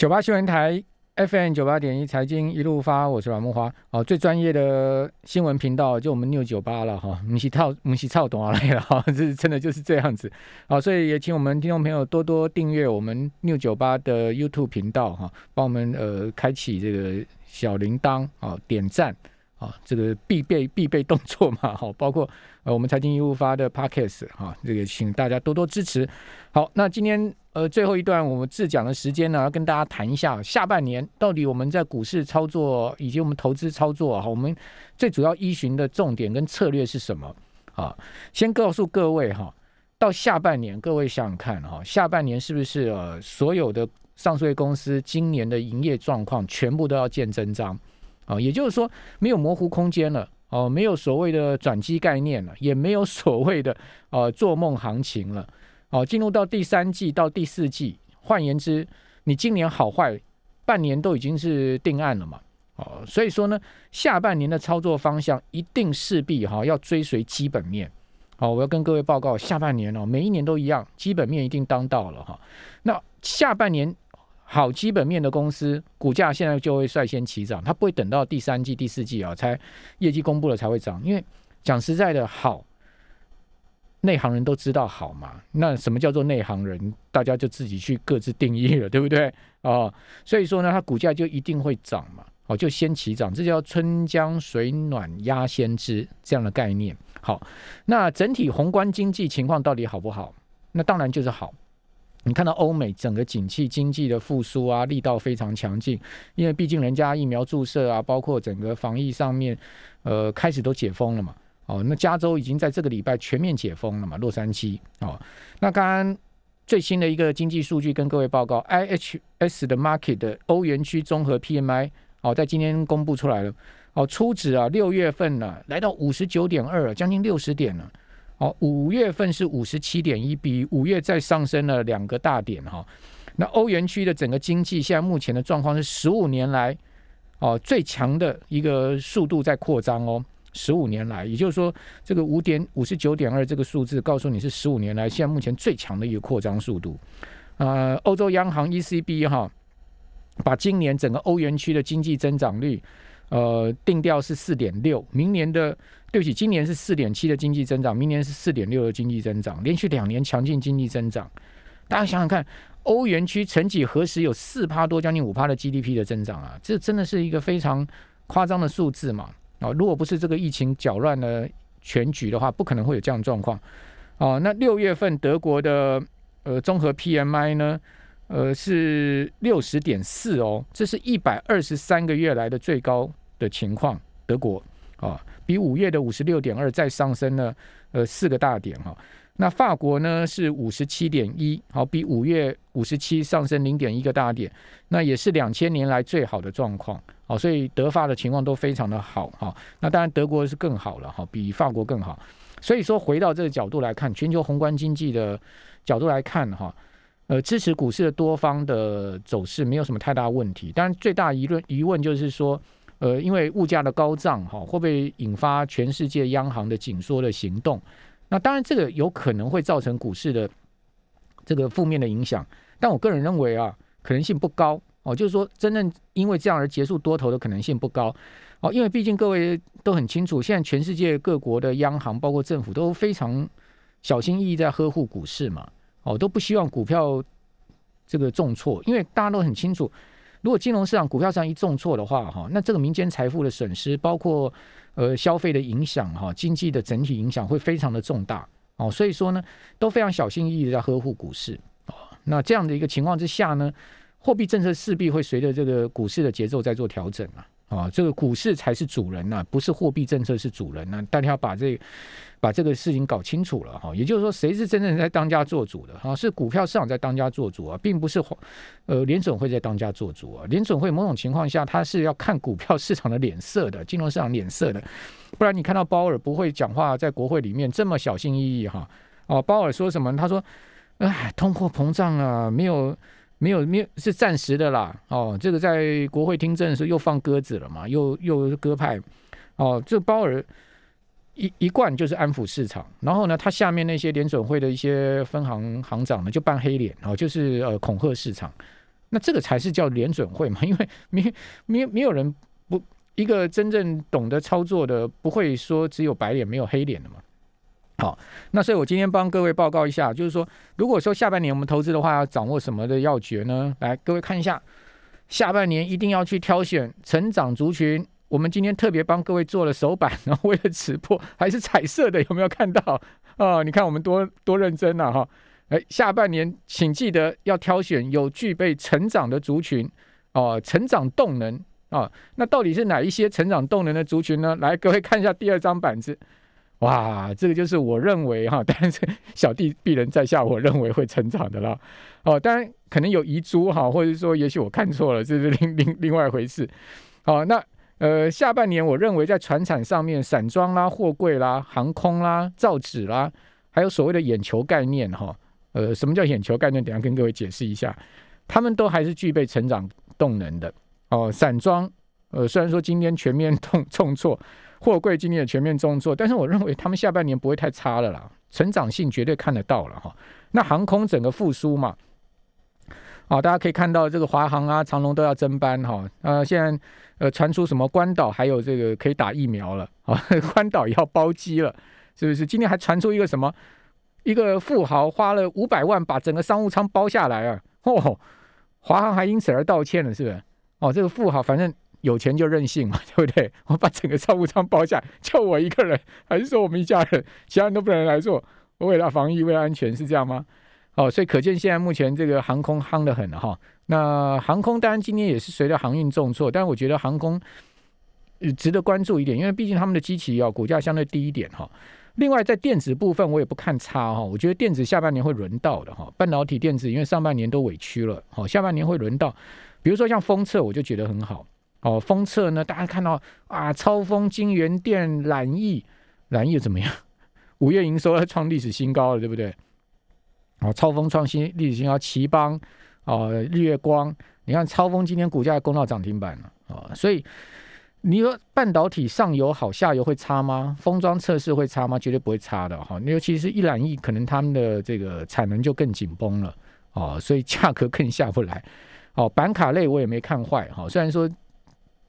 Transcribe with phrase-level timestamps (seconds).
[0.00, 0.82] 九八新闻台
[1.14, 10.32] FM 九八点一财经一路发，我是阮木花哦，最专业的新闻频道就我们六九八了哈，母系套母系操懂啊来了哈， 这真的就是这样子
[10.68, 19.14] 好，所以也请我们听众朋友多多订阅我们六九八的 YouTube 频道哈，帮我们呃开启这个小铃铛啊，点赞
[19.58, 22.26] 啊，这个必备必备动作嘛哈， 包括
[22.62, 26.08] 呃我们财经一路发的 Podcast 哈，这个请大家多多支持。
[26.52, 27.34] 好，那今天。
[27.52, 34.54] 呃，最后一段我们自讲的时间呢，要跟大家谈一下下半年到底我们在股市操作以及我们投资操作哈，我们
[34.96, 37.34] 最主要依循的重点跟策略是什么
[37.74, 37.92] 啊？
[38.32, 39.52] 先告诉各位哈，
[39.98, 47.76] 到下半年各位想想看哈，下半年是不是呃所有的上市公司今年的营业状况全部都要见真章
[48.26, 48.40] 啊？
[48.40, 48.88] 也就是说
[49.18, 53.76] 没有模糊空间了哦，没有所谓的转机概念了，也没有所谓的
[54.10, 55.44] 呃做梦行情了。
[55.90, 58.86] 哦，进入到第三季到第四季，换言之，
[59.24, 60.18] 你今年好坏
[60.64, 62.40] 半年都已经是定案了嘛？
[62.76, 63.60] 哦，所以说呢，
[63.90, 67.90] 下半年的操作方向一定势必哈要追随基本面。
[68.36, 72.38] 好，我要跟各位报告，下半年哦，每一年都一样，基本面一定当到了哈。
[72.84, 73.92] 那下半年
[74.44, 79.58] 好基本面的公司，股价现在就会率先起涨，它不会等到第三季、第四季啊才
[79.98, 81.22] 业绩公布了才会涨，因为
[81.64, 82.64] 讲实在的，好。
[84.02, 85.40] 内行人都知道好嘛？
[85.52, 86.92] 那什么叫做内行人？
[87.10, 89.32] 大家就自己去各自定义了，对不对？
[89.62, 89.92] 哦，
[90.24, 96.96] 所以说呢，它股价就一定会涨嘛，哦，就先起涨，这叫春江水暖鸭先知这样的概念。
[97.20, 97.40] 好，
[97.84, 100.34] 那整体宏观经济情况到底好不好？
[100.72, 101.52] 那当然就是好。
[102.24, 105.98] 你看到欧美整个景气经济的复苏啊，力道非常强劲，
[106.34, 109.56] 因为毕竟人家疫苗注射啊，包括整个防疫上面，
[110.02, 111.34] 呃，开始都解封了嘛。
[111.70, 114.16] 哦，那加州已经在这个礼拜全面解封了嘛？
[114.16, 115.16] 洛杉矶哦，
[115.60, 116.16] 那刚刚
[116.66, 121.88] 最新的一个经济数据跟各位报告，IHS 的 Market 的欧元区综合 PMI
[122.22, 123.54] 哦，在今天公布出来了
[123.92, 127.88] 哦，初值啊，六月份呢来到五十九点二，将近六十点了。
[128.38, 132.84] 哦，五月份是五十七点一，比五月再上升了两个大点哈。
[133.36, 136.76] 那欧元区的整个经济现在目前的状况是十五年来
[137.38, 140.24] 哦最强的一个速度在扩张哦。
[140.52, 141.72] 十五年来，也就是说，
[142.04, 146.98] 这个五点五十九点二这个数字，告诉你是十五年来现在目前最强的一个扩张速度。
[147.58, 149.50] 呃，欧洲央行 ECB 哈，
[150.42, 152.82] 把今年整个欧元区的经济增长率，
[153.28, 155.76] 呃，定调是四点六，明年的
[156.10, 161.30] 对不起，今年是四点七的经济增长，明年是四点六的经济增长，连续两年强劲经济增长。
[161.86, 162.44] 大家想想看，
[162.84, 166.58] 欧元区曾几何时有四趴多，将近五趴的 GDP 的增长啊？
[166.62, 167.86] 这真的是一个非常
[168.26, 169.30] 夸张的数字嘛？
[169.60, 171.48] 啊，如果不是这个疫情搅乱了
[171.80, 173.58] 全局的话，不可能会有这样状况。
[174.18, 176.02] 啊，那六月份德国的
[176.42, 177.80] 呃综合 PMI 呢，
[178.26, 183.98] 呃是六十点四哦，这是一百二十三个月来的最高的情况。
[184.26, 184.62] 德国
[184.96, 187.54] 啊，比五月的五十六点二再上升了
[187.92, 188.96] 呃四个大点哈。
[189.40, 194.52] 那法国呢是五十七点一，好，比五月五十七上升零点一个大点，
[194.88, 199.56] 那也是两千年来最好的状况，好，所以德法的情况都非常的好哈。
[199.80, 202.18] 那当然德国是更好了哈，比法国更好。
[202.60, 205.40] 所以说回到这个角度来看，全球宏观经济的
[205.86, 206.74] 角度来看哈，
[207.28, 210.70] 呃，支持股市的多方的走势没有什么太大问题。
[210.70, 212.60] 当然最大疑论疑问就是说，
[212.98, 217.80] 呃，因为物价的高涨哈，会不会引发全世界央行的紧缩的行动？
[218.32, 220.48] 那当然，这个有可能会造成股市的
[221.44, 222.46] 这个负面的影响，
[222.78, 225.14] 但我个人认为啊，可能性不高哦。
[225.14, 228.14] 就是说，真正因为这样而结束多头的可能性不高
[228.60, 228.72] 哦。
[228.72, 233.48] 因为毕竟各位都很清楚，现在全世界各国的央行包括政府都非常
[234.00, 235.68] 小心翼翼在呵护股市嘛，
[236.04, 237.20] 哦，都不希望股票
[238.06, 239.90] 这个重挫，因为大家都很清楚，
[240.40, 244.52] 如果金融市场股票上一重挫的话，哈，那这个民间财富的损失，包括。
[244.94, 248.46] 呃，消费的影响哈，经济的整体影响会非常的重大
[248.76, 249.42] 哦，所以说呢，
[249.78, 251.94] 都非常小心翼翼的在呵护股市哦。
[252.24, 253.72] 那这样的一个情况之下呢，
[254.18, 257.46] 货币政策势必会随着这个股市的节奏在做调整啊。
[257.70, 261.00] 啊，这个股市才是主人呐，不是货币政策是主人呐。
[261.08, 261.78] 大家要把这
[262.40, 263.94] 把这个事情搞清楚了哈。
[263.94, 266.12] 也就是说，谁是真正在当家做主的啊？
[266.16, 268.20] 是股票市场在当家做主啊，并不是
[268.86, 270.44] 呃联准会在当家做主啊。
[270.48, 274.82] 联准会某种情况下，它是要看股票市场的脸色的，金融市场脸色的。
[275.38, 278.90] 不然你看到鲍尔不会讲话，在国会里面这么小心翼翼哈。
[279.28, 280.16] 哦，鲍尔说什么？
[280.16, 280.42] 他说
[280.98, 282.96] ：“哎，通货膨胀啊，没有。”
[283.40, 284.94] 没有，没有是暂时的啦。
[285.08, 289.00] 哦，这个在国会听证的时候又放鸽子了嘛，又又鸽派。
[289.56, 290.44] 哦，这鲍尔
[291.34, 298.52] 一一贯就是安抚市场，然后呢，他下面那些联准会的一些分行行长呢就扮黑脸，哦，就是呃恐吓市场。
[299.08, 301.34] 那这个才是叫联准会嘛， 因为没
[301.64, 302.34] 没没有人
[302.68, 302.80] 不
[303.14, 307.16] 一个真正懂得操作的，不会说只有白脸没有黑脸的嘛。
[308.00, 308.18] 好，
[308.52, 313.76] 那所以我今天帮各位报告一下，就是说，如果说下半年我们投资的话，要掌握什么的要诀呢？
[313.80, 314.60] 来，各位看一下，
[315.28, 318.04] 下半年一定要去挑选成长族群。
[318.28, 322.98] 我们今天特别帮各位做了手板，然后为了直播还是彩色的，有没有看到
[323.36, 323.62] 啊？
[323.62, 325.28] 你看我们多多认真呐哈！
[325.68, 329.86] 哎，下半年请记得要挑选有具备成长的族群
[330.32, 331.60] 哦，成长动能
[331.90, 332.10] 啊。
[332.36, 334.56] 那到底是哪一些成长动能的族群呢？
[334.56, 336.18] 来，各位看一下第二张板子。
[336.80, 339.00] 哇，这个就是我认为哈， 但是
[339.34, 341.78] 小弟鄙人在下，我认为会成长的啦。
[342.24, 346.68] 哦，当然可能有遗珠哈，或者说也许我看错了，这是另另另外一回事。
[347.22, 347.62] 好，那
[347.98, 353.30] 呃下半年我认为在船产上面，散装啦、货柜啦、航空啦、造纸啦，
[353.70, 355.36] 还有所谓的眼球概念哈，
[355.72, 356.82] 呃，什么叫眼球概念？
[356.82, 357.96] 等下跟各位解释一下，
[358.48, 360.72] 他们都还是具备成长动能的。
[361.10, 361.90] 哦，散装，
[362.30, 364.38] 呃，虽然说今天全面重重挫。
[364.82, 370.10] 货柜今年也全面重挫，但是我认为他们下半年不会太差了啦，成长性绝对看得到了哈。
[370.52, 371.94] 那航空整个复苏嘛，
[373.28, 376.08] 啊，大家可以看到这个华航啊、长龙都要增班哈。
[376.22, 376.80] 呃，现在
[377.18, 380.18] 呃传出什么关岛还有这个可以打疫苗了啊，
[380.54, 381.70] 关岛也要包机了，
[382.16, 382.46] 是不是？
[382.46, 383.52] 今天还传出一个什么，
[384.22, 388.18] 一个富豪花了五百万把整个商务舱包下来啊，哦，
[388.78, 390.42] 华航还因此而道歉了，是不是？
[390.78, 391.70] 哦，这个富豪反正。
[392.02, 393.50] 有钱就任性嘛， 对不对？
[393.66, 395.98] 我把整个商务舱包下，就我一个人，
[396.28, 398.42] 还是说我们一家人，其他人都不能来做？
[398.78, 400.44] 我为了防疫，为了安全，是这样吗？
[400.96, 403.58] 哦，所以可见现在目前这个航空夯得很哈。
[403.86, 407.40] 那航空当然今天也是随着航运重挫，但我觉得航空
[408.56, 411.70] 值得关注一点，因为毕竟他们的机器哦股价相对低一点哈。
[412.16, 416.12] 另外在电子部分我也不看差哈，我觉得电子下半年会轮到的哈。
[416.16, 419.34] 半导体电子因为上半年都委屈了，好，下半年会轮到。
[419.82, 421.46] 比如说像封测，我就觉得很好。
[421.82, 422.62] 哦，封测呢？
[422.62, 425.82] 大家看到啊，超风、金源电、蓝翼、
[426.28, 426.92] 蓝翼怎么样？
[427.58, 429.54] 五月营收要创历史新高了，对不对？
[430.60, 432.60] 哦，超风创新历史新高，奇邦
[433.04, 436.92] 哦，日月光，你看超风今天股价攻到涨停板了啊！
[436.94, 437.24] 所以
[438.02, 440.76] 你说半导体上游好，下游会差吗？
[440.78, 441.98] 封装测试会差吗？
[441.98, 443.00] 绝对不会差的哈。
[443.06, 446.54] 尤其是一蓝翼，可能他们的这个产能就更紧绷了
[446.92, 448.62] 哦，所以价格更下不来。
[449.14, 451.26] 哦，板卡类我也没看坏哈，虽然说。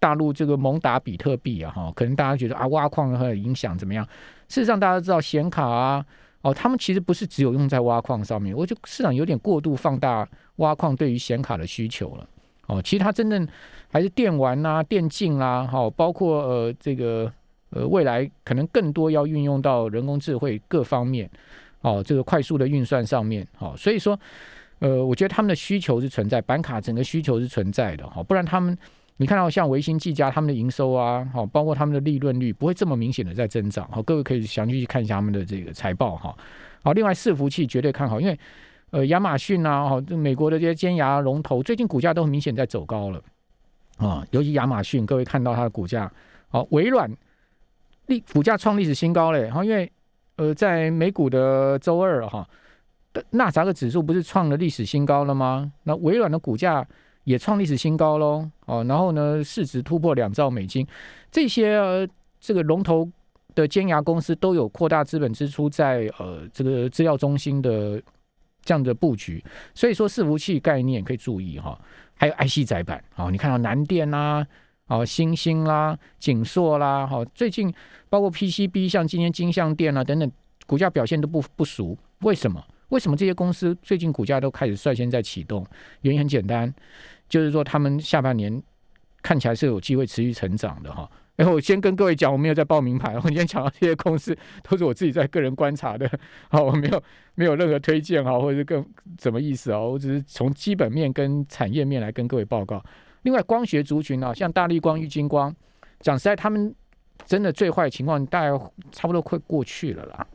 [0.02, 4.04] 大陆这个蒙打比特币啊，哈，可能大家觉得啊，挖矿很有影响怎么样？
[4.50, 6.04] 事实上，大家知道显卡啊，
[6.42, 12.28] 哦，他们其实不是只有用在挖矿上面，我就市场有点过度放大挖矿对于显卡的需求了，
[12.66, 13.48] 哦，其实它真正
[13.92, 17.32] 还是电玩啊、电竞啦，哈，包括呃这个
[17.70, 21.30] 呃未来可能更多要运用到人工智慧各方面，
[21.82, 24.20] 哦，这个快速的运算上面，哦，所以说，
[24.80, 28.76] 呃，我觉得他们的需求是存在，板卡整个需求是存在的，哈，不然他们。
[29.22, 36.36] 你看到像维新、技嘉他们的营收啊，好，包括他们的利润率不会这么明显的在增长，好，各位可以详细去看一下他们的这个财报哈，
[36.82, 38.40] 好，另外伺服器绝对看好，因为
[38.90, 43.22] 呃亚马逊啊，哈，美国的这些尖牙龙头最近股价都很明显在走高了
[43.98, 46.12] 啊，尤其亚马逊，各位看到它的股价，
[46.50, 47.08] 好，微软
[48.08, 49.92] 历股价创历史新高嘞，然后因为
[50.38, 52.50] 呃在美股的周二哈，
[53.30, 55.72] 纳扎克指数不是创了历史新高了吗？
[55.84, 56.84] 那微软的股价。
[57.24, 60.86] 也创历史新高喽，哦，然后呢，市值突破两兆美金，
[61.32, 62.08] 这些呃
[62.40, 63.08] 这个龙头
[63.54, 68.02] 的尖牙公司都有扩大资本支出在呃这个资料中心的
[68.64, 69.44] 这样的布局，
[69.76, 71.80] 所以说伺服器概念可以注意哈，
[72.16, 74.46] 还有 IC 载板，哦，你看到南电啦，
[74.88, 77.74] 哦，星星啦，景硕啦，哈，最近
[78.10, 80.32] 包括 PCB，像今天金相电啊等等，
[80.66, 82.64] 股价表现都不不俗，为什么？
[82.92, 85.66] 为什么这些公司最近股价都开始率先在启动？
[86.02, 86.74] 原因很简单，
[87.28, 88.62] 就是说他们下半年
[89.22, 91.10] 看起来是有机会持续成长的哈。
[91.38, 96.08] 然后我先跟各位讲，我没有在报名牌，我今天讲到这些公司都是我自己在个人观察的，
[96.50, 98.86] 好，我没有没有任何推荐哈，或者是更
[99.20, 99.80] 什么意思啊？
[99.80, 102.84] 我只是从基本面跟产业面来跟各位报告。
[103.24, 105.56] 另外，光学族群啊，像大力光、玉金光，
[106.02, 106.76] 讲实在，他们
[107.26, 110.28] 真的最坏的情况大概差不多快过去了啦，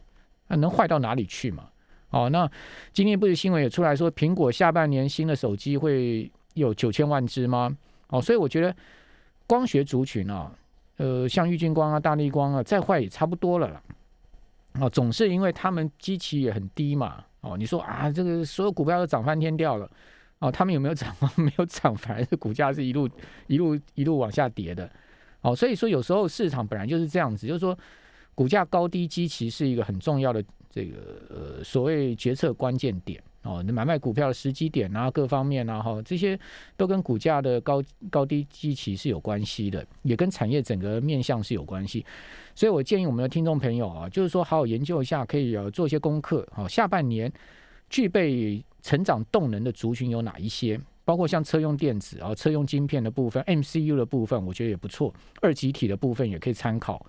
[0.48, 1.68] 那能坏到哪里去嘛？
[2.16, 2.50] 哦，那
[2.94, 7.76] 今天不是新闻也出来说，苹果下半年新的手机会有九千万只吗？
[8.08, 8.74] 哦，所以我觉得
[9.46, 10.50] 光学族群啊，
[10.96, 13.82] 呃，像玉金光啊、大力光啊，再坏也差不多了啦。
[14.80, 17.22] 哦，总是因为他们基期也很低嘛。
[17.42, 19.90] 哦，你说啊，这个所有股票都涨翻天掉了。
[20.38, 21.14] 哦，他们有没有涨？
[21.36, 23.06] 没有涨，反而是股价是一路
[23.46, 24.90] 一路一路往下跌的。
[25.42, 27.76] 哦，所以说有时候市场本来就是这样子，就是说
[28.34, 30.42] 股价高低基期是一个很重要的。
[30.76, 36.38] 这个呃，所谓决策关键点哦，买卖股票的时机点啊，各方面啊，哈，这些
[36.76, 42.04] 都跟股价的高高低基期是有关系的，也跟产业整个面向是有关系。
[42.54, 46.46] 所以我建议我们的听众朋友啊，就是说好好研究一下，可以呃做一些功课。
[46.52, 47.32] 好，下半年
[47.88, 50.78] 具备成长动能的族群有哪一些？
[51.06, 55.14] 包括像车用电子啊、车用晶片的部分、MCU 的部分，我觉得也不错。
[55.40, 57.06] 二极体的部分也可以参考。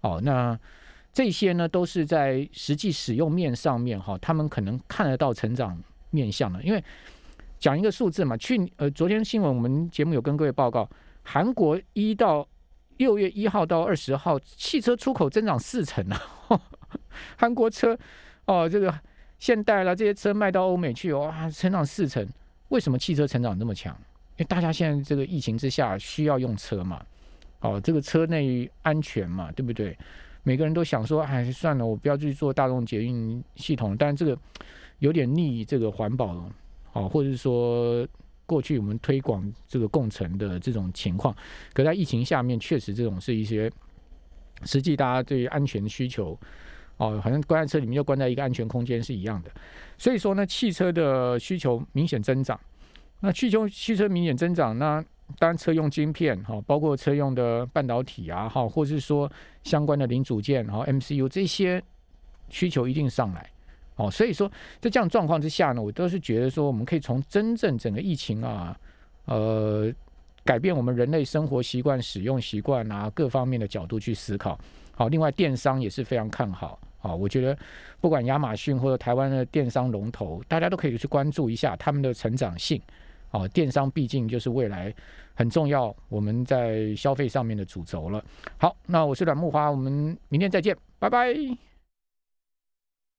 [0.00, 0.58] 哦，那
[1.12, 5.76] 这些呢，都是在实际使用面上面哈，他们可能看得到成长
[6.10, 6.62] 面向的。
[6.62, 6.82] 因为
[7.58, 10.88] 讲一个数字嘛，去呃昨天新闻我们节目有跟各位报告，
[11.22, 12.46] 韩国一到
[12.98, 16.20] 六月一号到二十号，汽车出口增长四成啊！
[17.36, 17.98] 韩国车
[18.44, 18.94] 哦，这个
[19.38, 22.26] 现代了这些车卖到欧美去，哇，成长四成。
[22.68, 23.92] 为什么汽车成长这么强？
[24.36, 27.04] 因为大家现在这个疫情之下需要用车嘛，
[27.60, 29.96] 哦，这个车内安全嘛，对不对？
[30.50, 34.36] 每个人都想说，哎，算了，我不要去做大众捷运系统，但这个
[34.98, 36.50] 有点逆这个环保，
[36.92, 38.04] 哦，或者是说
[38.46, 41.32] 过去我们推广这个共乘的这种情况，
[41.72, 43.70] 可在疫情下面，确实这种是一些
[44.64, 46.36] 实际大家对于安全需求。
[46.96, 49.52] 哦，好像关在车里面就关在一个安全空间是一样的，
[49.96, 52.58] 所以说呢，汽车的需求明显增长。
[53.20, 55.04] 那需求汽车明显增长，那
[55.38, 59.30] 当然车用晶片哈，包括车用的半导体啊哈，或是说
[59.62, 61.82] 相关的零组件哈，MCU 这些
[62.48, 63.48] 需求一定上来。
[63.96, 68.74] 哦，所以说在这样状况之下呢，我都是觉得说，我们可以从真正整个疫情啊，
[69.26, 69.92] 呃，
[70.44, 74.58] 改变我们人类生活习惯、使用习惯啊各方面的角度去思考。
[74.94, 76.78] 好，另外电商也是非常看好。
[77.02, 77.56] 啊，我觉得
[77.98, 82.78] 不管亚马逊或者台湾的电商龙头，大家都可以去关注一下他们的成长性。
[83.30, 84.94] 哦，电商毕竟就是未来
[85.34, 88.22] 很重要，我们在消费上面的主轴了。
[88.58, 91.69] 好，那我是阮木花，我们明天再见，拜拜。